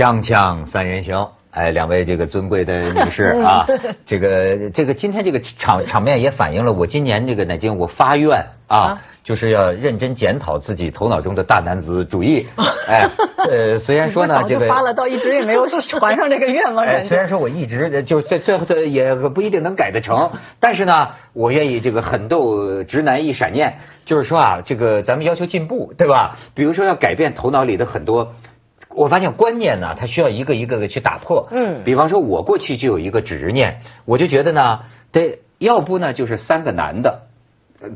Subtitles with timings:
[0.00, 3.66] 锵锵三人行，哎，两位这个尊贵的女士啊，
[4.06, 12.46] 这个这个今天这个场场面也反映了我今年这个南京我发愿啊，就是要认真检讨自己头脑中的大男子主义。
[12.88, 13.10] 哎，
[13.46, 15.66] 呃，虽然说呢，这个发了，到一直也没有
[16.00, 16.82] 还上这个愿望。
[16.88, 20.30] 哎，虽然说我一直就最最后也不一定能改得成，
[20.60, 23.76] 但是呢，我愿意这个狠斗直男一闪念，
[24.06, 26.38] 就是说啊，这个咱们要求进步，对吧？
[26.54, 28.32] 比如说要改变头脑里的很多。
[28.94, 31.48] 我发现观念呢，它需要一个一个的去打破。
[31.50, 34.80] 嗯，比方说，我过去就有一个执念，我就觉得呢，
[35.12, 37.22] 得要不呢就是三个男的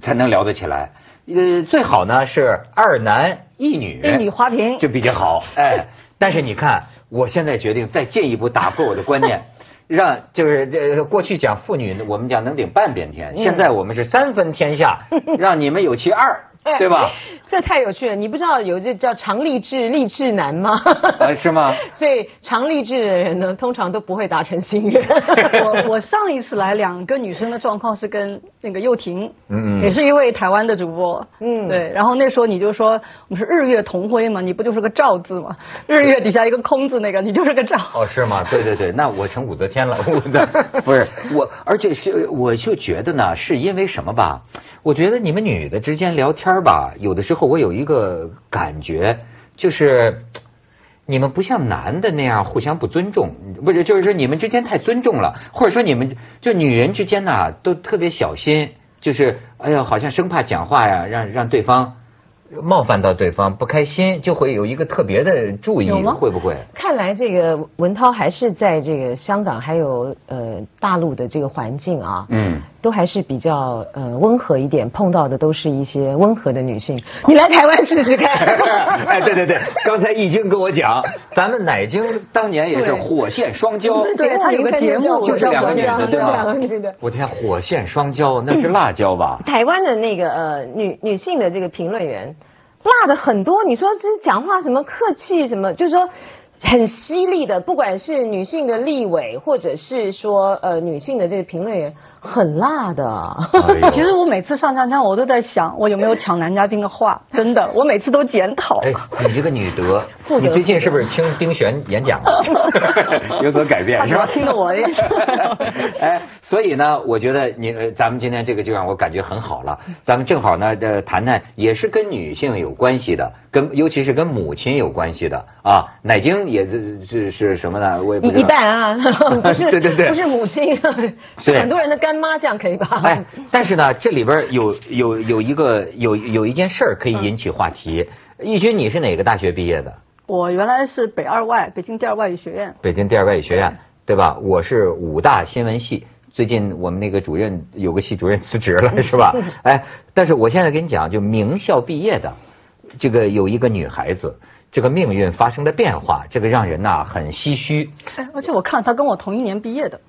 [0.00, 0.92] 才能聊得起来，
[1.26, 5.42] 呃，最好呢是二男一女，一女花瓶就比较好。
[5.56, 5.86] 哎，
[6.18, 9.42] 但是你看，我现在决定再进一步打破我的观念，
[9.88, 15.06] 让就是这过去讲妇女，我们讲能顶半边天，现在我们是三分天下，
[15.38, 16.44] 让你们有其二。
[16.78, 17.10] 对吧？
[17.46, 18.16] 这太有趣了！
[18.16, 20.80] 你不知道有这叫常立志立志难吗？
[21.20, 21.74] 啊，是吗？
[21.92, 25.02] 所以常立志的人呢，通常都不会达成心愿。
[25.62, 31.92] 我我上一次来，两个女生的状况是跟那个幼婷，嗯嗯，也是一位台湾的主播，嗯，对。
[31.94, 32.92] 然后那时候你就说
[33.28, 35.54] 我们是日月同辉嘛，你不就是个照字嘛？
[35.86, 37.76] 日月底下一个空字，那个你就是个照。
[37.94, 38.42] 哦，是吗？
[38.50, 39.98] 对对对，那我成武则天了。
[40.08, 40.44] 武则
[40.82, 44.40] 不是我，而且是我就觉得呢，是因为什么吧？
[44.84, 49.20] 我觉得你们女的之间聊天吧，有的时候我有一个感觉，
[49.56, 50.24] 就是
[51.06, 61.94] 你们不像男的那样互相不尊重，不是，就是说你们之间太尊重了，或者说你们就女人之间呢都特别小心，就是哎呀，好像生怕讲话呀，让让对方。
[62.62, 66.56] 冒犯到对方不开心，就会有一个特别的注意，会不会？
[66.74, 77.02] 看来这个文涛还是在这个香港还有呃大陆的这个环境啊，嗯，都还是比较呃温和一点，碰到的都是一些温和的女性。
[77.26, 78.28] 你来台湾试试看。
[79.08, 81.02] 哎，对对对，刚才易经跟我讲，
[81.32, 86.44] 咱们乃京当年也是火线双骄，对他有个节目就是两个女的，对吧？
[87.00, 89.38] 我天，火线双骄，那是辣椒吧？
[89.46, 92.36] 台湾的那个呃女女性的这个评论员。
[92.84, 96.06] 辣的很多，你说这讲话什么客气什么，就是说
[96.64, 101.94] 很犀利的，不管是女性的立委，或者是说呃女性的这个评论员。
[102.20, 103.36] 很辣的，
[103.92, 107.22] 其实我每次上锵锵，我都在想，我有没有抢男嘉宾的话？
[107.32, 108.80] 真的，我每次都检讨。
[108.80, 108.92] 哎，
[109.28, 110.02] 你这个女德，
[110.40, 112.20] 你最近是不是听丁璇演讲
[113.42, 114.26] 有所改变是吧？
[114.26, 114.82] 听了我也。
[116.00, 119.78] 哎，所以呢，我觉得你咱们今天这个就让我感觉很好了。
[120.02, 125.84] 咱们正好呢，呃，谈谈也是跟女性有关系的，跟尤其是跟母亲有关系的啊。
[126.02, 128.02] 奶精也是是是什么呢？
[128.02, 128.40] 我也不知道。
[128.40, 128.94] 一半啊，
[129.44, 130.74] 不是对对对，不是母亲，
[131.38, 132.14] 是很多人的干。
[132.14, 133.02] 妈这样可以吧？
[133.04, 138.08] 哎，但是呢，这里边有有有一个有有一件事儿可以引起话题。
[138.40, 139.92] 义军，你是哪个大学毕业的？
[140.26, 142.74] 我原来是北二外，北京第二外语学院。
[142.80, 143.76] 北京第二外语学院，
[144.06, 144.38] 对吧？
[144.40, 146.06] 我是武大新闻系。
[146.32, 149.34] 最近我们那个主任有个系主任辞职了， 是吧？
[149.62, 152.32] 哎，但是我现在跟你讲，就名校毕业的，
[152.98, 154.38] 这个有一个女孩子，
[154.72, 157.90] 这个命运发生了变化，这个让人呐很唏嘘。
[158.16, 160.00] 哎，而且我看她跟我同一年毕业的。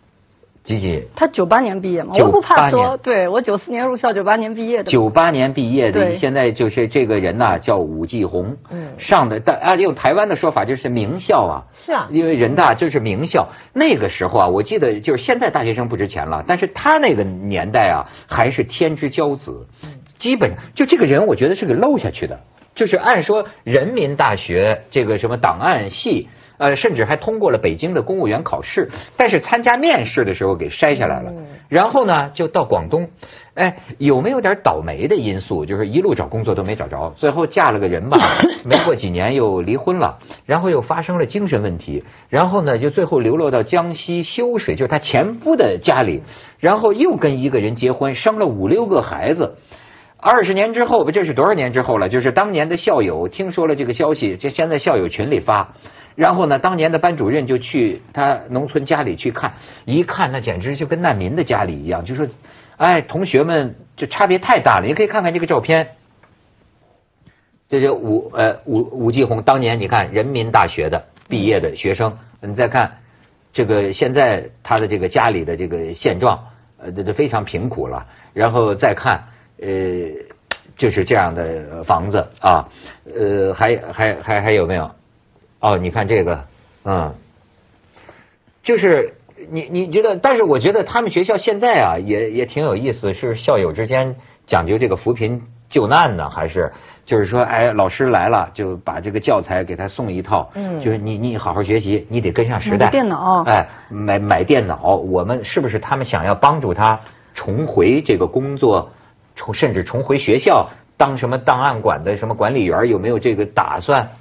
[0.66, 1.08] 几几？
[1.16, 4.92] 他九八年毕业嘛，我不怕说，对我九四年入校，九八年毕业的。
[4.92, 11.54] 九八年毕业的，现在就是这个人呐，叫武继红，嗯，上的，但按用台湾的说法就是名校啊。
[11.78, 12.08] 是啊。
[12.12, 19.68] 因为人大就是名校，那个时候啊，我记得就是现在大学生不值钱了，但是他那个年代啊，还是天之骄子，
[20.18, 22.40] 基本上就这个人，我觉得是个漏下去的，
[22.74, 26.28] 就是按说人民大学这个什么档案系。
[26.58, 31.34] 呃，甚至还通过了北京的公务员考试，但是参加面试的时候给筛下来了。
[31.68, 33.10] 然后呢，就到广东，
[33.56, 35.66] 哎，有没有点倒霉的因素？
[35.66, 38.18] 就是一路找工作都没找着，最后嫁了个人吧，
[38.64, 46.22] 没过几年又离婚了，然后又发生了精神问题，然后呢，就最后流落到江西修水，就是他前夫的家里，
[46.60, 49.56] 然后又跟一个人结婚，生了五六个孩子。
[50.18, 52.10] 二十年之后，不，这是多少年之后了？
[52.10, 55.74] 就是当年的校友听说了这个消息，就先在校友群里发。
[56.16, 62.26] 然后呢，当年的班主任就去他农村家里去看，一看那简直就跟难民的家里一样，就说，
[62.78, 64.88] 哎，同学们这差别太大了。
[64.88, 65.90] 你可以看看这个照片，
[67.70, 73.00] 这就武呃武武继红当年你看人民大学的毕业的学生，你再看
[73.52, 76.48] 这个现在他的这个家里的这个现状，
[76.78, 78.08] 呃这这非常贫苦了。
[78.34, 79.26] 然后再看
[79.60, 79.68] 呃
[80.78, 82.70] 就是这样的房子啊，
[83.14, 84.92] 呃还还还还有没有？
[85.66, 86.46] 哦，你看这个，
[86.84, 87.16] 嗯，
[88.62, 89.16] 就是
[89.50, 94.16] 你你觉得，但是我觉得他们学校现在啊，也也挺有意思，是校友之间
[94.46, 96.72] 讲究这个扶贫救难呢，还是
[97.08, 102.92] 就是说，哎，老师来了就把这个教材给他送一套，嗯，就是你你好好学习，你得跟上时代。
[102.92, 107.00] 电脑，哎，买买电脑，我们是不是他们想要帮助他
[107.34, 108.92] 重回这个工作，
[109.34, 112.88] 重甚至重回学校当什么档案馆的什么管理员？
[112.88, 114.12] 有没有这个打算？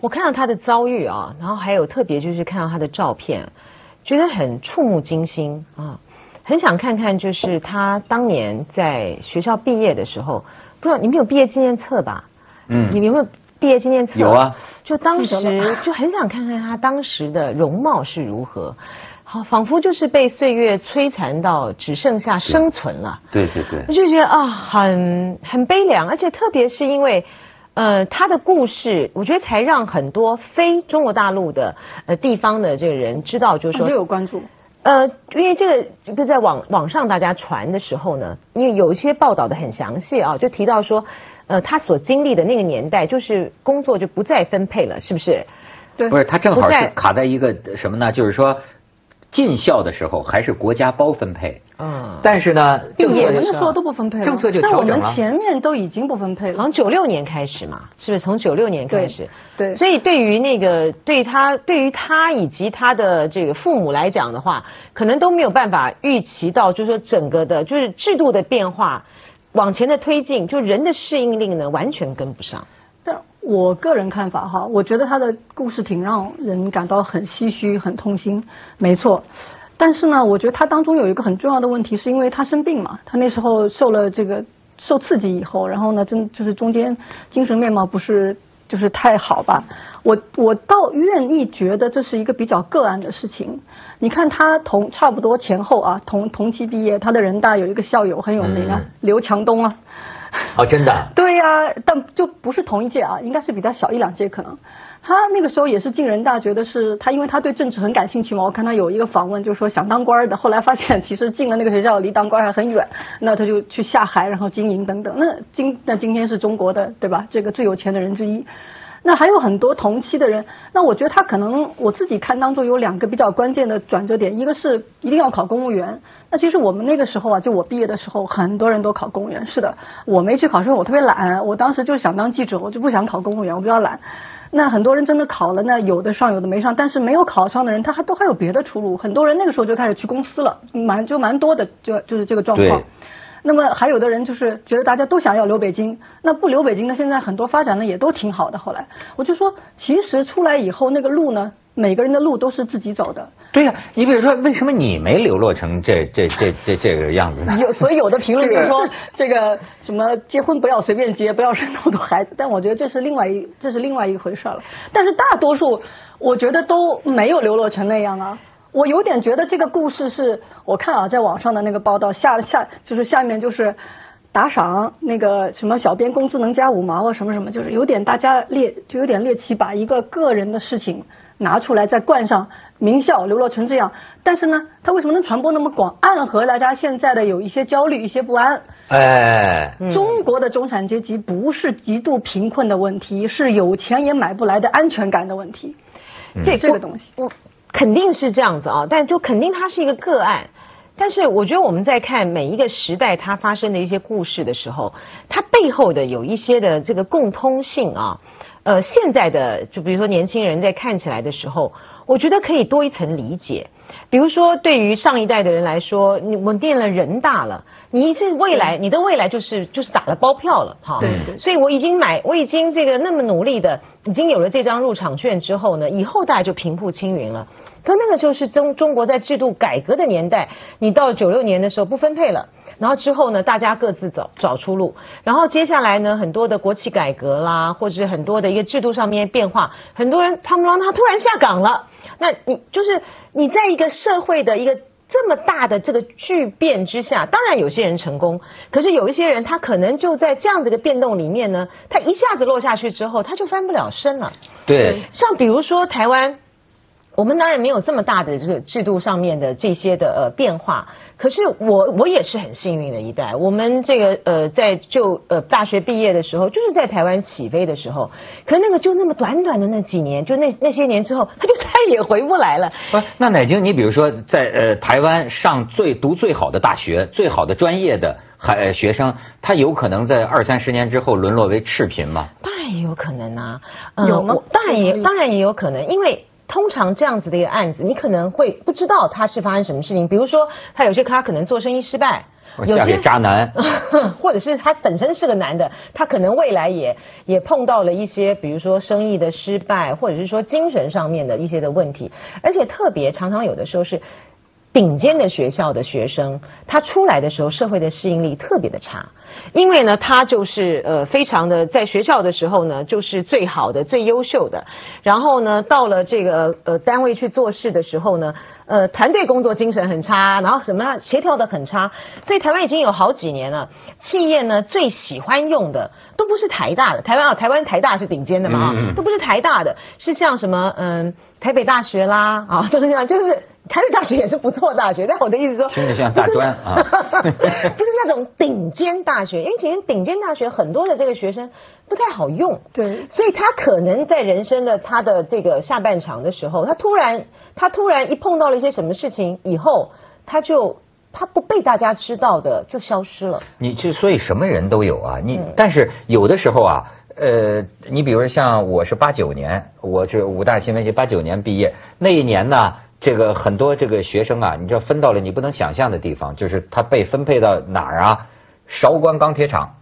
[0.00, 3.48] 我看到他的遭遇啊，然后还有特别就是看到他的照片，
[4.04, 6.00] 觉得很触目惊心啊。
[6.42, 10.44] 很想看看，就是他当年在学校毕业的时候，
[10.80, 12.24] 不知道你们有毕业纪念册吧？
[12.66, 13.26] 嗯，你们有没有
[13.60, 14.18] 毕业纪念册？
[14.18, 14.56] 有啊。
[14.82, 18.76] 就当时 就很想看看他当时的容貌是如何，
[19.22, 23.20] 好，仿佛就是被岁月摧残到只剩下生存了。
[23.30, 23.84] 对对对。
[23.86, 27.26] 我就觉得啊，很很悲凉，而且特别是因为，
[27.80, 34.42] 呃，他的故事，我觉得才让很多非中国大陆的呃地方的这个人知道，就是说有关注。
[34.82, 41.06] 呃，因为这个就是在网网上大家传的时候呢，因为有一些报道的很详细啊，就提到说，
[41.46, 45.46] 呃，他所经历的那个年代，就是工作就不再分配了，是不是？
[45.96, 48.12] 对，不是他正好是卡在一个什么呢？
[48.12, 48.60] 就是说。
[49.30, 54.96] 进校的时候还是国家包分配，嗯，但是呢，毕业的时候都不分配了，政策就调整了。
[54.96, 59.28] 我们前面都已经不分配了，从九六年开始嘛，是不是从九六年开始？
[59.56, 69.04] 对，所以对于那个对他对于他以及他的这个父母来讲的话，可能都没有办法预期到，就是说整个的，就是制度的变化
[69.52, 72.66] 往前的推进，就人的适应力呢完全跟不上。
[73.02, 78.44] 但我个人看法哈，我觉得他的故事挺让人感到很唏嘘、很痛心，
[78.78, 79.22] 没错。
[79.76, 84.44] 但是呢，我觉得他当中有一个很重要的问题，是因为他生病嘛，他那时候受了这个
[84.76, 86.98] 受刺激以后，然后呢，真就是中间
[87.30, 88.36] 精神面貌不是
[88.68, 89.64] 就是太好吧。
[90.02, 93.60] 我我倒愿意觉得这是一个比较个案的事情。
[93.98, 99.76] 你看他同差不多前后啊，同同期毕业，他的人大有一个校友很有名啊，刘强东啊。
[100.56, 101.08] 哦，真的？
[101.14, 101.44] 对呀，
[101.84, 104.56] 但就不是同一届啊，应该是比他小一两届可能。
[105.02, 108.44] 他那个时候也是进人大，觉得是他，因为他对政治很感兴趣嘛。
[108.44, 112.86] 我看他有一个访问，就是说想当官的，后来发现其实进了那个学校离当官还很远，
[113.20, 115.14] 那他就去下海，然后经营等等。
[115.16, 117.26] 那今那今天是中国的对吧？
[117.30, 118.44] 这个最有钱的人之一。
[119.02, 126.02] 那还有很多同期的人，那我觉得他可能我自己看当中有两个比较关键的转折点，一个是一定要考公务员。
[126.30, 129.46] 那其实我们那个时候啊，就我毕业的时候，很多人都考公务员。
[129.46, 134.00] 是的，我没去考，是因为我特别懒，我当时就想当记者，我就不想考公务员，我比较懒。
[134.52, 138.96] 那很多人真的考了，那有的上，有的没上，但是没有考上的人，他还都还有别的出路。
[138.96, 142.82] 很多人那个时候就开始去公司了，蛮就蛮多的，就就是这个状况。
[143.42, 148.58] 那么还有的人就是觉得大家都想要留北京，那不留北京呢现在很多发展的也都挺好的。
[148.58, 153.30] 后来我就说，其实出来以后那个路呢，每个人的路都是自己走的。
[153.52, 157.56] 对呀，你比如说，为什么你没流落成这这这这这个样子呢？
[157.60, 162.34] 有，所以有的评论就 说，这个什么结婚不要随便结，不要生那么多孩子。
[162.36, 164.62] 但我觉得这是另外一这是另外一回事了。
[164.92, 165.82] 但是大多数
[166.18, 168.38] 我觉得都没有流落成那样啊。
[168.72, 173.74] 我有点觉得这个故事是，我看啊，在网上的那个报道下下就是下面就是
[174.32, 181.04] 打赏那个什么小编工资能加五毛啊什么什么，就是有点大家猎就有点猎奇，把一个个人的事情
[181.38, 183.90] 拿出来再冠上名校流落成这样，
[184.22, 188.62] 但是呢，他为什么能传播那么广，暗合大家现在的有一些焦虑、一些不安？
[188.86, 195.74] 哎，中国的中产阶级不是极度贫困的问题，是有钱也买不来的安全感的问题。
[196.44, 197.12] 这这个东西。
[197.72, 200.50] 肯定是这样子啊，但就肯定它是一个个案。
[200.96, 204.92] 但是我觉得我们在看每一个时代它发生的一些故事的时候，
[205.28, 208.20] 它背后的有一些的这个共通性啊。
[208.62, 211.72] 呃，现在的就比如说年轻人在看起来的时候，
[212.04, 213.68] 我觉得可以多一层理解。
[214.10, 217.64] 比如说对于上一代的人来说，你我念了人大了。
[217.92, 220.98] 你是未来，你的未来就是就是打了包票了，哈。
[221.00, 221.38] 对对。
[221.38, 227.48] 所以我已经买，我已经这个那么努力的，已经有了这张入场券之后呢，以后大家就平步青云了。
[227.84, 241.88] 可那个时候是中中国在制度改革的年代，你到九六年的时候不分配了，然后之后呢，大家各自找找出路，然后接下来呢，很多的国企改革啦，或者是很多的一个制度上面变化，很多人他们让他突然下岗了，
[242.18, 243.02] 那你就是
[243.32, 244.78] 你在一个社会的一个。
[245.12, 248.40] 这么大的这个巨变之下，当然有些人成功，
[248.70, 254.32] 可是有一些人他可能就在这样子的变动里面呢，他一下子落下去之后，他就翻不了身了。
[254.66, 256.38] 对，像比如说台湾，
[257.16, 260.90] 我们当然没有这么大的这个制度上面的这些的呃变化。
[261.20, 268.10] 可是我我也是很幸运的一代，我们这个呃在就呃大学毕业的时候，就是在台湾起飞的时候，
[268.46, 272.72] 可那个就那么短短的那几年，就那那些年之后，他就 再也回不来了。
[272.90, 282.30] 不，那乃京，你比如说在呃台湾上最读最好的大学、最好的专业的还学生，他有可能在二三十年之后沦落为赤贫吗？
[282.40, 283.60] 当然也有可能啊，
[284.08, 284.36] 有吗？
[284.50, 286.24] 当然也当然也有可能，因为。
[286.50, 290.08] 通常这样子的一个案子，你可能会不知道他是发生什么事情。
[290.08, 292.24] 比如说，他有些他可能做生意失败，
[292.66, 293.52] 有些渣男，
[294.18, 302.10] 或者是他本身是个男的，他可能未来也也碰到了一些，比如说生意的失败，或者是说精神上面的一些的问题。
[302.42, 304.02] 而且特别常常有的时候是
[304.72, 309.08] 顶尖的学校的学生，他出来的时候社会的适应力特别的差。
[309.52, 314.66] 因为呢，他就是呃，非常的在学校的时候呢，就是最好的、最优秀的。
[315.02, 318.34] 然后呢，到了这个呃单位去做事的时候呢，
[318.66, 321.90] 呃，团队工作精神很差，然后什么协调的很差。
[322.22, 333.42] 所以台湾已经有好几年了，企业呢最喜欢用的都不是台大的，台湾啊，台湾台大是顶尖的嘛啊，都不是台大的，是像什么嗯台北大学啦啊，就是这样，就是。
[333.70, 336.82] 台北大学也是不错大学， 但我的意思说，听着像大专啊，
[337.22, 341.50] 不是那种顶尖大学，因为其实顶尖大学很多的这个学生
[341.88, 349.92] 不太好用，对，所以他可能在人生的他的这个下半场的时候，他突然他突然一碰到了一些什么事情以后，
[350.26, 350.80] 他就
[351.12, 353.40] 他不被大家知道的就消失了。
[353.58, 362.74] 你就所以什么人都有啊，你但是有的时候啊，呃，你比如说像我是八九年，我是武大新闻系八九年毕业，那一年呢。
[363.00, 368.26] 这个很多这个学生啊，你知道分到了你不能想象的地方，就是他被分配到哪儿啊？
[368.66, 369.76] 韶关钢铁厂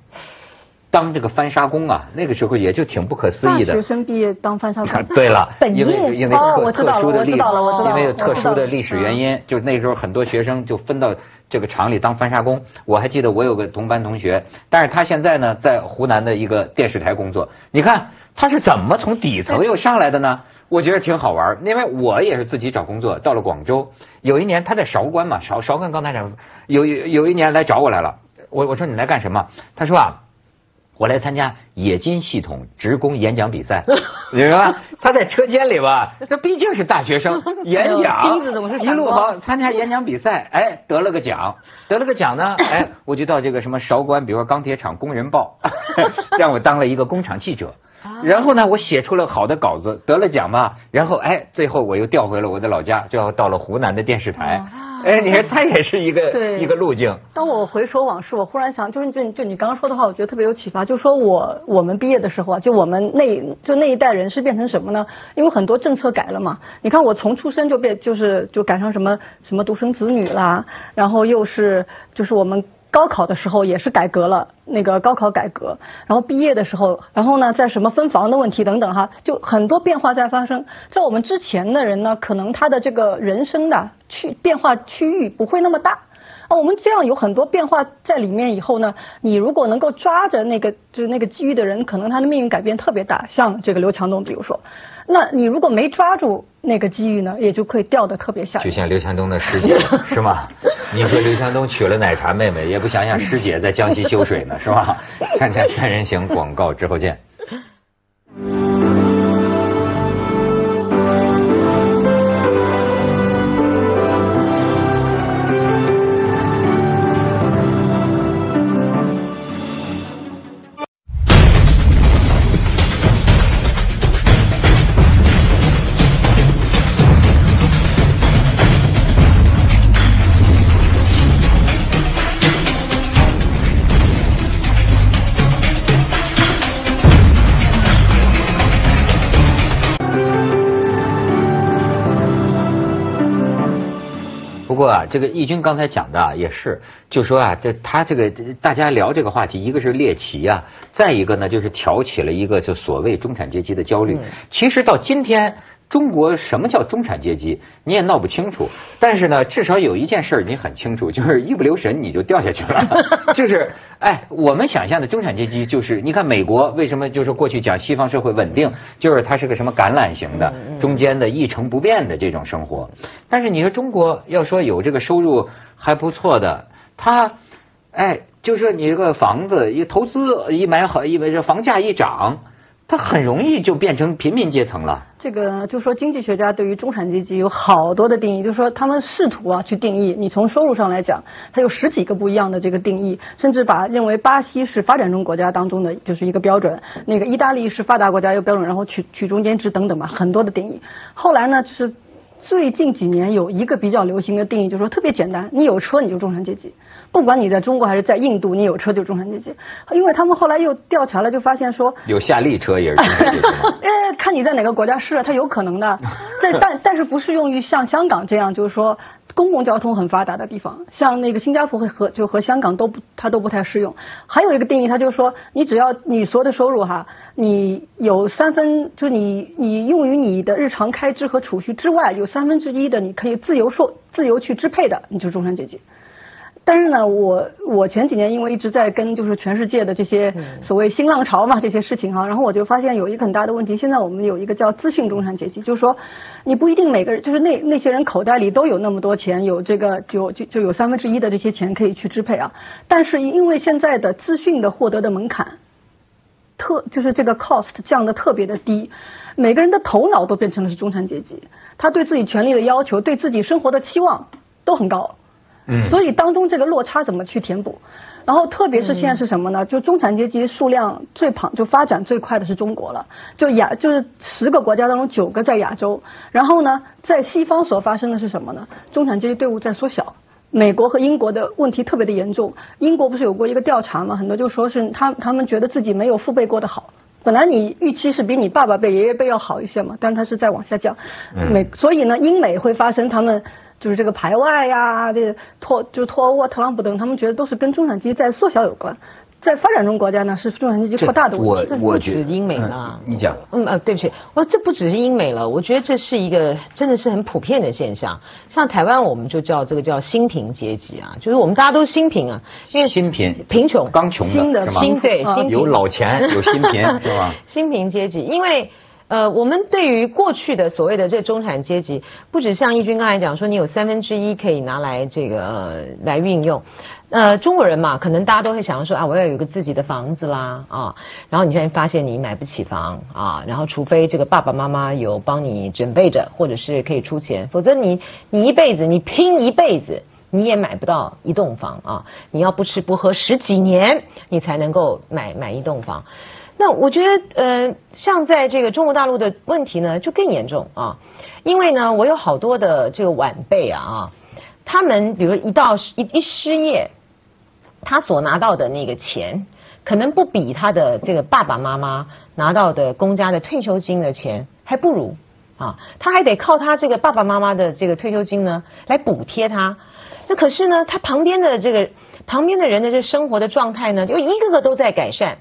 [0.90, 3.74] 当这个翻砂工啊，那个时候也就挺不可思议的。
[3.74, 5.04] 学生毕业当翻砂工。
[5.14, 11.14] 对 了，因为因为特特殊的历，因为有特殊的历史原因，就是那时候很多学生就分到
[11.50, 12.62] 这个厂里当翻砂工。
[12.86, 17.50] 我还记得我有个同班同学，但是他现在呢在湖南的一个电视台工作。
[17.70, 20.40] 你看他是怎么从底层又上来的呢？
[20.68, 26.32] 我觉得挺好玩，因为我也是自己找工作，到了广州，有一年他在韶关嘛，韶韶关钢铁厂，
[26.66, 28.18] 有有一年来找我来了，
[28.50, 29.46] 我我说你来干什么？
[29.74, 30.24] 他说啊，
[30.98, 33.84] 我来参加冶金系统职工演讲比赛，
[34.30, 34.78] 明白吧？
[35.00, 38.38] 他在车间里吧，这毕竟是大学生， 演讲，
[38.80, 41.56] 一路跑参加演讲比赛，哎，得了个奖，
[41.88, 45.58] 得了个奖呢， 哎，我就到这个什么韶关，比如说钢铁厂工人报，
[46.38, 47.74] 让我当了一个工厂记者。
[48.22, 50.74] 然后呢，我写出了好的稿子，得了奖嘛。
[50.90, 54.64] 然后哎，最后我又调回了我的老家，就要到了湖南的电视台。
[55.04, 57.16] 哎，你看，它也是一个一个路径。
[57.32, 60.84] 当我回首往事，我忽然想，就是就就你刚刚说的话，我觉得特别有启发。
[60.84, 65.06] 就说我我们毕业的时候啊，就我们那就那一代人是变成什么呢？
[65.36, 66.58] 因为很多政策改了嘛。
[66.82, 72.64] 你看我从出生就变，就是就赶上什么什么独生子女啦，然后又是就是我们。
[72.90, 80.64] 高考的时候也是改革了那个高考改革，然后毕业的时候，然后呢，在什么分房的问题等等哈，就很多变化在发生。
[80.90, 86.00] 在我们之前的人呢，可能他的这个人生的区变化区域不会那么大。
[86.48, 93.26] 啊，我们这样有很多变化在里面以后呢，你如果能够抓着那个就是那个机遇的人，可能他的命运改变特别大。
[93.28, 94.60] 像这个刘强东，比如说。
[95.10, 98.58] 那你如果没抓住那个机遇呢，也就会掉的特别下。
[98.60, 99.78] 就像刘强东的师姐
[100.08, 100.48] 是吗？
[100.94, 104.98] 你说刘强东娶了奶茶妹妹，也不想想师姐在江西修水呢，是吧？
[105.38, 107.18] 看看三人行广告之后见。
[144.78, 146.80] 不过啊，这个义军刚才讲的也是，
[147.10, 148.30] 就说啊，这他这个
[148.60, 154.16] 大家聊这个话题，一个是猎奇啊，再一个呢就是挑起了一个就所谓中产阶级的焦虑。
[154.50, 155.56] 其实到今天。
[155.88, 157.60] 中国什么叫中产阶级？
[157.84, 158.68] 你也闹不清楚。
[159.00, 163.06] 但是呢，至少有一件事你很清楚， 就是一不留神你就掉下去了。
[163.32, 172.90] 就是，哎，我们想象的中产阶级就是，你看美国为什么就是过去讲西方社会稳定，就是它是个什么橄榄型的，中间的一成不变的这种生活。
[173.30, 176.68] 但是你说中国要说有这个收入还不错的，
[176.98, 177.38] 他，
[177.92, 182.40] 哎，就说你这个房子一投资一买好，因为这房价一涨。
[182.90, 185.04] 他很容易就变成平民阶层了。
[185.18, 190.14] 这个就说经济学家对于中产阶级有好多的定义，就是说他们试图啊去定义。
[190.18, 200.80] 你从收入上来讲，它有十几个不一样的这个定义，甚至把认为巴西是发展中国家当中的就是一个标准，那个意大利是发达国家一个标准，然后取取中间值等等吧，很多的定义。
[201.12, 201.92] 后来呢，就是
[202.38, 206.72] 最近几年有一个比较流行的定义，就是说特别简单，你有车你就中产阶级。
[207.10, 209.54] 不管你在中国还是在印度，你有车就中产阶级，
[209.92, 215.98] 因为他们后来又调查了，就发现说有夏利车也是中产阶级呃， 看你在哪个国家是，它有可能的，
[216.42, 218.98] 在但但是不适用于像香港这样，就是说
[219.34, 223.96] 公共交通很发达的地方，像那个新加坡和和就和香港都不它都不太适用。
[224.26, 235.80] 还有一个定义，它就是说你只要你所有的收入哈，你有三分就你你用于你的日常开支和储蓄之外，有三分之一的你可以自由受自由去支配的，你就是中产阶级。
[236.70, 245.96] 但是呢，我我前几年因为一直在跟就是全世界的这些所谓新浪潮嘛这些事情哈，然后我就发现有一个很大的问题，现在我们有一个叫资讯中产阶级，就是说
[246.44, 252.52] 你不一定每个人就是那那些人口袋里都有那么多钱，有这个就就就有三分之一的这些钱可以去支配啊。
[252.86, 255.52] 但是因为现在的资讯的获得的门槛
[256.58, 258.90] 特就是这个 cost 降的特别的低，
[259.36, 261.44] 每个人的头脑都变成了是中产阶级，
[261.78, 264.26] 他对自己权利的要求，对自己生活的期望
[264.66, 265.14] 都很高。
[265.82, 267.78] 所以当中这个落差怎么去填补？
[268.24, 269.64] 然后特别是现在是什么呢？
[269.64, 273.06] 就中产阶级数量最庞就发展最快的是中国了。
[273.38, 276.02] 就亚就是十个国家当中九个在亚洲。
[276.30, 278.68] 然后呢，在西方所发生的是什么呢？
[278.92, 280.14] 中产阶级队伍在缩小。
[280.50, 282.52] 美国和英国的问题特别的严重。
[282.78, 284.16] 英国不是有过一个调查吗？
[284.16, 286.90] 很多就说是他他们觉得自己没有父辈过得好。
[287.24, 290.96] 本来你预期是比你爸爸辈、爷爷辈要好一些嘛，但是它是在往下降。
[291.50, 293.42] 美所以呢，英美会发生他们。
[293.80, 298.96] 就是这个排外呀，这脱就脱欧啊，特朗普等，他们觉得都是跟中产阶级在缩小有关。
[299.40, 301.72] 在发展中国家呢，是中产阶级扩大的问题。
[301.80, 302.98] 我我觉得英美了。
[303.06, 303.36] 你讲。
[303.52, 308.18] 嗯呃，对不起，我说这不只是英美了，我觉得这是一个真的是很普遍的现象。
[308.48, 312.40] 像台湾，我们就叫这个叫新贫阶级啊，就是我们大家都新贫啊，
[312.72, 314.80] 因为新贫贫穷刚穷的是吗？
[314.80, 317.32] 新对新有老钱有新贫是吧？
[317.46, 318.72] 新贫 阶级，因为。
[319.08, 326.62] 呃，我们对于过去的所谓的这中产阶级，不止像义军刚才讲说，你有三分之一可以拿来这个来运用。
[327.08, 330.94] 呃，中国人嘛，可能大家都会想要说啊，我要有一个自己的房子啦啊，
[331.30, 346.04] 然后你现在发现你买不起房啊，然后除非这个爸爸妈妈有帮你准备着，或者是可以出钱，否则你你一辈子你拼一辈子你也买不到一栋房啊，你要不吃不喝十几年，你才能够买买一栋房。
[346.60, 350.96] 那我觉得，呃，像在这个中国大陆的问题呢，就更严重啊，
[351.44, 354.10] 因为呢，我有好多的这个晚辈啊，
[354.64, 356.90] 他们比如一到一一失业，
[357.82, 359.46] 他所拿到的那个钱，
[359.84, 365.16] 可能不比他的这个爸爸妈妈拿到的公家的退休金的钱还不如
[365.58, 369.76] 啊，他还得靠他这个爸爸妈妈的这个退休金呢来补贴他，
[370.26, 371.90] 那可是呢，他旁边的这个。
[372.28, 375.38] 旁边的人的这生活的状态呢，就一个个都在改善，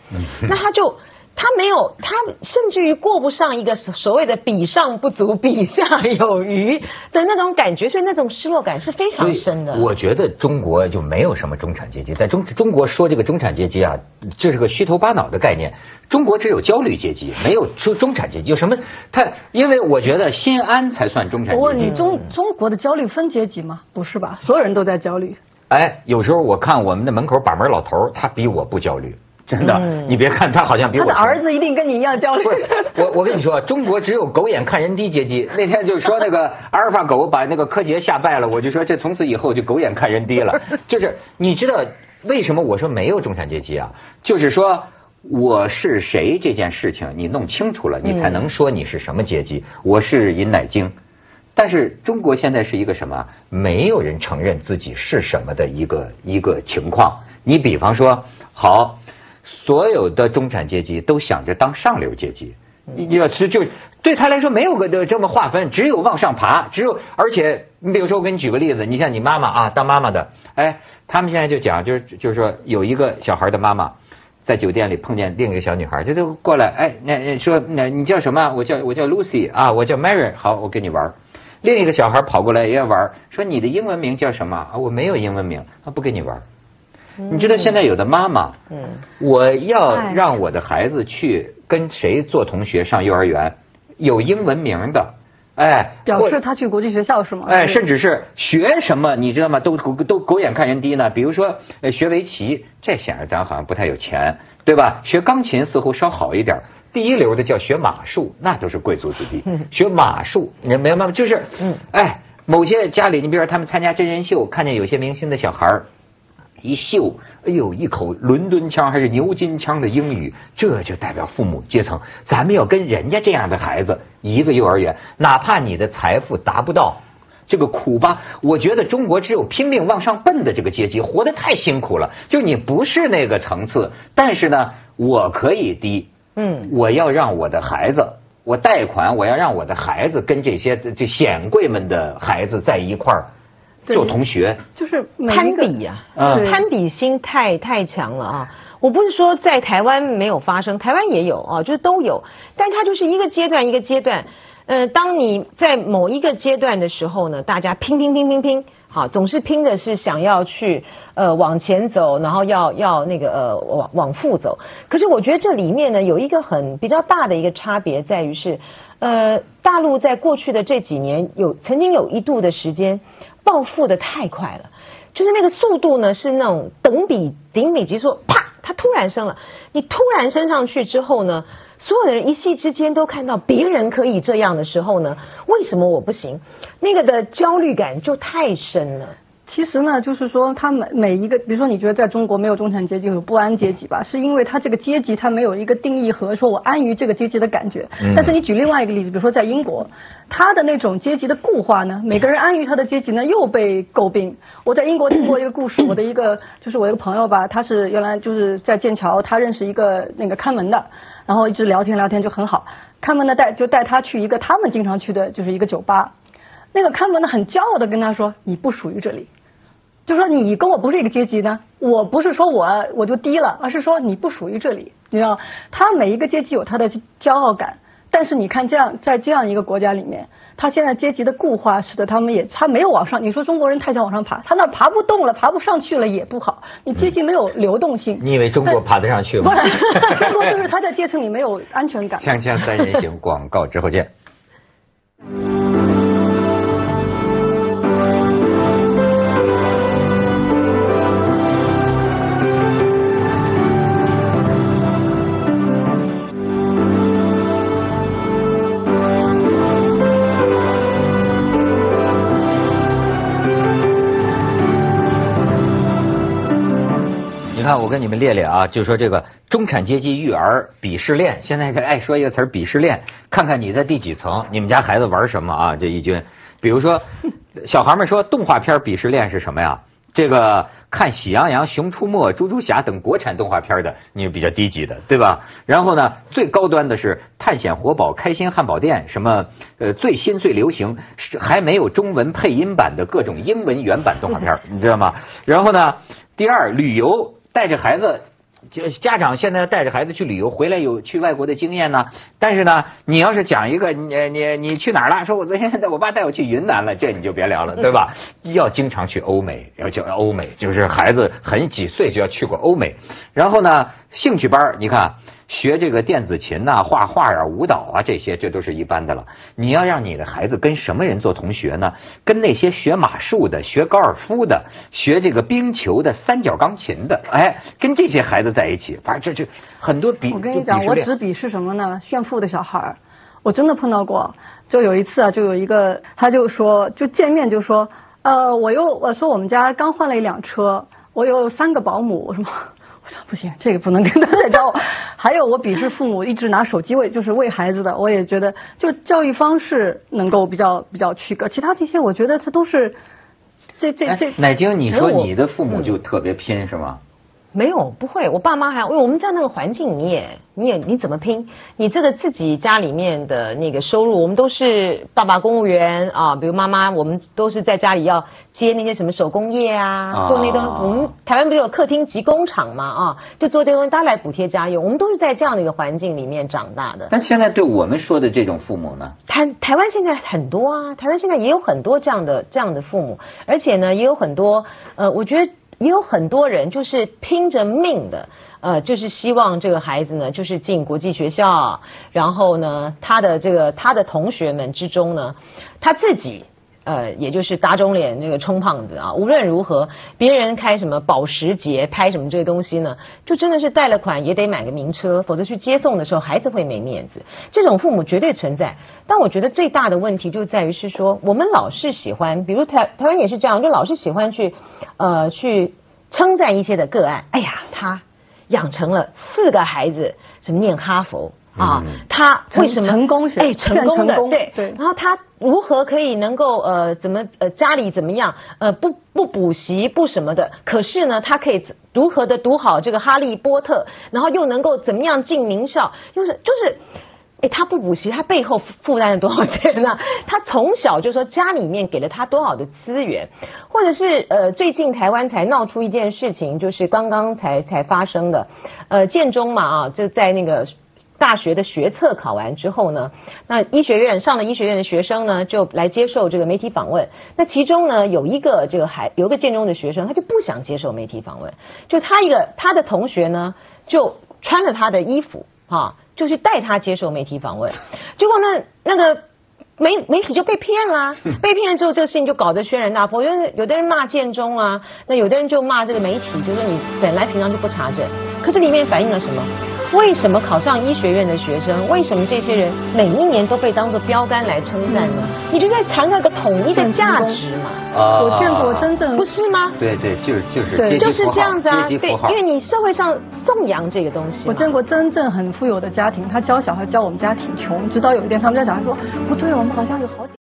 [0.49, 0.97] 那他就
[1.35, 9.77] 他没有他甚至于过不上一个所谓的比上不足比下有余的那种感觉，所以那种失落感是非常深的。
[9.79, 13.99] 我觉得中国就没有什么中产阶级，在中中国说这个中产阶级啊，
[14.39, 15.73] 这是个虚头巴脑的概念。
[16.09, 18.49] 中国只有焦虑阶级，没有说中产阶级。
[18.49, 18.77] 有什么？
[19.11, 21.59] 他因为我觉得心安才算中产阶级。
[21.59, 23.81] 我问你中中国的焦虑分阶级吗？
[23.93, 24.39] 不是吧？
[24.41, 25.35] 所有人都在焦虑。
[25.69, 29.77] 哎，有时候我看我们的门口把门老头他比我不焦虑，真的。
[30.07, 31.05] 你别看他好像比我。
[31.05, 32.45] 他的儿子一定跟你一样焦虑。
[32.95, 35.49] 我我跟你说，中国只有狗眼看人低阶级。
[35.57, 40.61] 那天就说那个阿尔法狗把那个柯洁吓败了，我就说这从此以后就狗眼看人低了。
[40.87, 41.83] 就是你知道
[42.23, 43.91] 为什么我说没有中产阶级啊？
[44.23, 44.83] 就是说
[45.29, 49.65] 我是谁这件事情你弄清楚了，你才能说你是什么阶级。
[49.83, 50.89] 我是尹乃菁。
[51.59, 53.25] 但是中国现在是一个什么？
[53.49, 57.19] 没有人承认自己是什么的一个一个情况。
[57.43, 58.99] 你比方说，好，
[59.41, 62.53] 所有的中产阶级都想着当上流阶级，
[62.85, 63.65] 你要是就
[64.03, 73.93] 对他来说没有个这么划分，只有往上爬，只有而且你比如说我给你举个例子，你像你妈妈啊，当妈妈的，哎，他们现在就讲，就是就是说有一个小孩的妈妈
[74.41, 78.53] 在酒店里碰见另一个小女孩，就就过来，哎，那说那你叫什么？
[78.53, 81.11] 我叫我叫 Lucy 啊，我叫 Mary，好，我跟你玩。
[81.67, 84.55] 另一个小孩跑过来也要玩，说你的英文名叫什么？
[84.55, 86.41] 啊，我没有英文名，他不跟你玩。
[87.17, 93.57] 你知道现在有的妈妈，嗯，我要让我的孩子去跟谁做同学上幼儿园，
[93.97, 95.15] 有英文名的，
[95.55, 97.47] 哎，表示他去国际学校是吗？
[97.49, 99.59] 哎，甚至是学什么，你知道吗？
[99.59, 101.09] 都都狗眼看人低呢。
[101.09, 101.57] 比如说
[101.91, 105.01] 学围棋，这显然咱好像不太有钱，对吧？
[105.03, 106.61] 学钢琴似乎稍好一点。
[106.93, 109.43] 第一流的叫学马术，那都是贵族子弟。
[109.71, 111.11] 学马术，你明白吗？
[111.11, 111.45] 就是，
[111.91, 115.85] 哎，某些家里，你比如说他们参加真人秀，看见有些明星的小孩儿。
[116.59, 122.01] 一秀，哎呦，一口伦敦腔还是牛津腔的英语，这就代表父母阶层。
[122.25, 126.97] 咱们要跟人家这样的孩子一个幼儿园，哪怕你的财富达不到
[127.47, 132.09] 这个苦吧，我觉得中国只有拼命往上奔的这个阶级，活得太辛苦了。
[132.27, 138.13] 就你不是那个层次，但是呢，我可以低，嗯，我要让我的孩子，
[138.45, 143.25] 我贷款，我要让我的孩子跟这些这显贵们的孩子在一块儿。
[143.85, 148.51] 做同学就是攀比呀，攀比心太太强了啊！
[148.81, 152.25] 我不是说在台湾没有发生，台湾也有啊，就是都有，
[152.57, 154.25] 但它就是一个阶段一个阶段。
[154.67, 160.83] 呃，当你在某一个阶段的时候呢，大家拼拼拼拼拼，好，总是拼的是想要去
[161.15, 164.59] 呃往前走，然后要要那个呃往往复走。
[164.89, 168.59] 可是我觉得这里面呢有一个很比较大的一个差别在于是，
[168.99, 172.99] 呃，大陆在过去的这几年有曾经有一度的时间。
[173.43, 174.71] 暴富的太快了，
[175.13, 179.37] 就是那个速度呢，是那种等比顶比级数，啪，它突然升了。
[179.71, 181.45] 你突然升上去之后呢，
[181.79, 186.39] 所有的人一夕之间都看到别人可以这样的时候呢，为什么我不行？
[186.79, 189.17] 那个的焦虑感就太深了。
[189.47, 194.03] 其实呢，就是说，他每每一个，比如说，你觉得在中国没有中产阶级，有不安阶级吧？
[194.03, 197.87] 是因为他这个阶级他没有一个定义和说我安于这个阶级的感觉。
[198.13, 199.89] 但是你举另外一个例子，比如说在英国，
[200.27, 204.35] 他的那种阶级的固化呢，每个人安于他的阶级呢，又被诟病。
[204.65, 210.87] 我在英国听过一个故事，我的一个就是我一个朋友吧，他是原来就是在剑桥，他认识一个那个看门的，
[211.25, 212.65] 然后一直聊天聊天就很好，
[212.99, 216.15] 看门的带就带他去一个他们经常去的就是一个酒吧，
[216.73, 219.29] 那个看门的很骄傲的跟他说：“你不属于这里。”
[220.07, 225.37] 就说你跟我不是一个阶级呢，我不是说我我就低了，而是说你不属于这里，你知道？
[225.69, 226.89] 他每一个阶级有他的
[227.19, 233.21] 骄傲感，但是你看这样在这样一个国家里面，他现在阶级的固化使得他们也他没有往上。
[233.21, 238.17] 你说中国人太想往上爬，他那爬不动了，爬不上去了也不好，你阶级没有流动性。
[238.21, 239.53] 你以为中国爬得上去吗？
[239.53, 242.21] 中国 就是他在阶层里没有安全感。
[242.21, 244.09] 锵锵三人行广告之后见。
[267.77, 275.75] 看，我跟你们列列啊，就说这个中产阶级育儿鄙视链，现在这爱说一个词儿鄙视链，看看你在第几层，你们家孩子玩什么啊？
[275.75, 276.23] 这一军，
[276.59, 277.01] 比如说，
[277.67, 279.81] 小孩们说动画片鄙视链是什么呀？
[280.13, 285.41] 这个看《喜羊羊》《熊出没》《猪猪侠》等国产动画片的，你比较低级的，对吧？
[285.67, 289.45] 然后呢，最高端的是《探险活宝》《开心汉堡店》什么
[289.77, 295.13] 呃最新最流行，是还没有中文配音版的各种英文原版动画片，你知道吗？
[295.45, 295.97] 然后呢，
[296.35, 297.36] 第二旅游。
[297.57, 298.21] 带着孩子，
[298.69, 302.05] 就家长现在带着孩子去旅游，回来有去外国的经验呢。
[302.37, 305.25] 但是呢，你要是讲一个，你你你去哪儿了？
[305.25, 308.15] 说我昨天带我爸带我去云南了，这你就别聊了，对吧？
[308.43, 312.95] 要经常去欧美，要去欧美，就是孩子很几岁就要去过欧美。
[313.33, 315.15] 然后呢，兴趣班你看。
[315.47, 319.25] 学这个电子琴呐、画画啊、舞蹈啊，这些这都是一般的了。
[319.55, 321.93] 你要让你的孩子跟什么人做同学呢？
[322.25, 330.33] 跟那些学马术的、学高尔夫的、学这个冰球的、三角钢琴的，哎，跟这些孩子在一起，反正这这很多比。
[330.33, 331.99] 我跟你讲，我只鄙视什么呢？
[332.01, 332.97] 炫富的小孩儿，
[333.41, 334.35] 我真的碰到过。
[334.67, 337.87] 就有一次啊，就有一个，他就说，就见面就说，
[338.21, 342.49] 呃，我又我说我们家刚换了一辆车，我有三个保姆，什么。
[343.27, 344.81] 不行，这个不能跟他再交往。
[345.17, 347.97] 还有，我鄙视父母一直拿手机喂，就是喂孩子的。
[347.97, 351.47] 我也觉得，就教育方式能够比较比较区隔。
[351.47, 352.95] 其他这些，我觉得他都是
[353.77, 354.33] 这这这。
[354.37, 356.99] 奶晶，你说你的父母就特别拼是吗？
[357.57, 358.29] 没有，不会。
[358.29, 361.49] 我爸妈还，因为我们在那个环境，你也，你也，你怎么拼？
[361.75, 370.67] 你这个自己家里面的那个收入，我们都是爸爸公务员啊，比如妈妈，我们都是在家里要接那些什么手工业啊，做那东西。
[370.83, 374.83] 我们台湾不是有客厅及工厂嘛啊，就做这东西，大家来补贴家用。
[374.83, 377.07] 我们都是在这样的一个环境里面长大的。
[377.09, 379.13] 但现在对我们说的这种父母呢？
[379.25, 383.17] 台台湾现在很多啊，台湾现在也有很多这样的这样的父母，
[383.47, 384.65] 而且呢，也有很多
[384.95, 385.51] 呃，我觉得。
[385.79, 388.29] 也有很多人就是拼着命的，
[388.61, 395.35] 呃，就是希望这个孩子呢，就是进国际学校，然后呢，他的这个他的同学们之中呢，
[395.79, 396.45] 他自己
[396.87, 399.13] 呃，也就是打肿脸那个充胖子啊。
[399.13, 402.95] 无论如何，别人开什么保时捷，拍什么这些东西呢，
[403.25, 407.25] 就真的是贷了款也得买个名车，否则去接送的时候孩子会没面子。
[407.51, 408.77] 这种父母绝对存在。
[409.05, 414.55] 但我觉得最大的问题就在于是说，我们老是喜欢，比如台台湾也是这样，就老是喜欢去
[414.95, 415.75] 呃去
[416.09, 417.25] 称赞一些的个案。
[417.31, 418.01] 哎呀，他
[418.47, 421.33] 养成了四个孩子，什么念哈佛。
[421.57, 423.27] 啊，他为什么成功？
[423.35, 424.75] 哎，成功的对对。
[424.77, 430.51] 然后他如何可以能够呃怎么呃家里怎么样呃不不补习不什么的？
[430.65, 435.91] 可是呢，他可以如何的读好这个《哈利波特》，然后又能够怎么样进名校？
[436.13, 436.77] 就是就是，
[437.41, 439.97] 哎，他不补习，他背后负担了多少钱呢？
[440.27, 443.29] 他从小就说家里面给了他多少的资源，
[443.69, 448.47] 或者是呃最近台湾才闹出一件事情，就是刚刚才才发生的，
[448.89, 450.67] 呃建中嘛啊就在那个。
[451.17, 453.11] 大学的学测考完之后呢，
[453.47, 457.09] 那医学院上了医学院的学生呢，就来接受这个媒体访问。
[457.35, 461.53] 那其中呢，有一个这个还有个建中的学生，他就不想接受媒体访问。
[461.87, 463.55] 就他一个他的同学呢，
[463.87, 467.73] 就穿了他的衣服啊，就去带他接受媒体访问。
[468.17, 469.23] 结果呢，那个
[469.77, 473.23] 媒媒体就被骗啦， 被骗了之后，这个事情就搞得轩然大波。
[473.23, 478.07] 因为有的人骂建中啊，那有的人就骂这个媒体，就说你本来平常就不查证。
[478.43, 479.43] 可这里面反映了什么？
[479.93, 485.23] 为什么考上医学院的学生，为什么这些人每一年都被当做标杆来称赞呢？
[485.51, 487.71] 你就在强调一个统一的价值嘛。
[487.95, 489.71] 啊，我见过真正不是吗？
[489.79, 491.87] 对对，就是就是就是这样子啊。
[491.87, 494.47] 对，因为你社会上颂扬这个东西。
[494.47, 498.95] 我见过真正很富有的家庭，他教小孩教我们家挺穷，直到有一天他们家小孩说
[499.29, 500.36] 不对，我们好像有好几。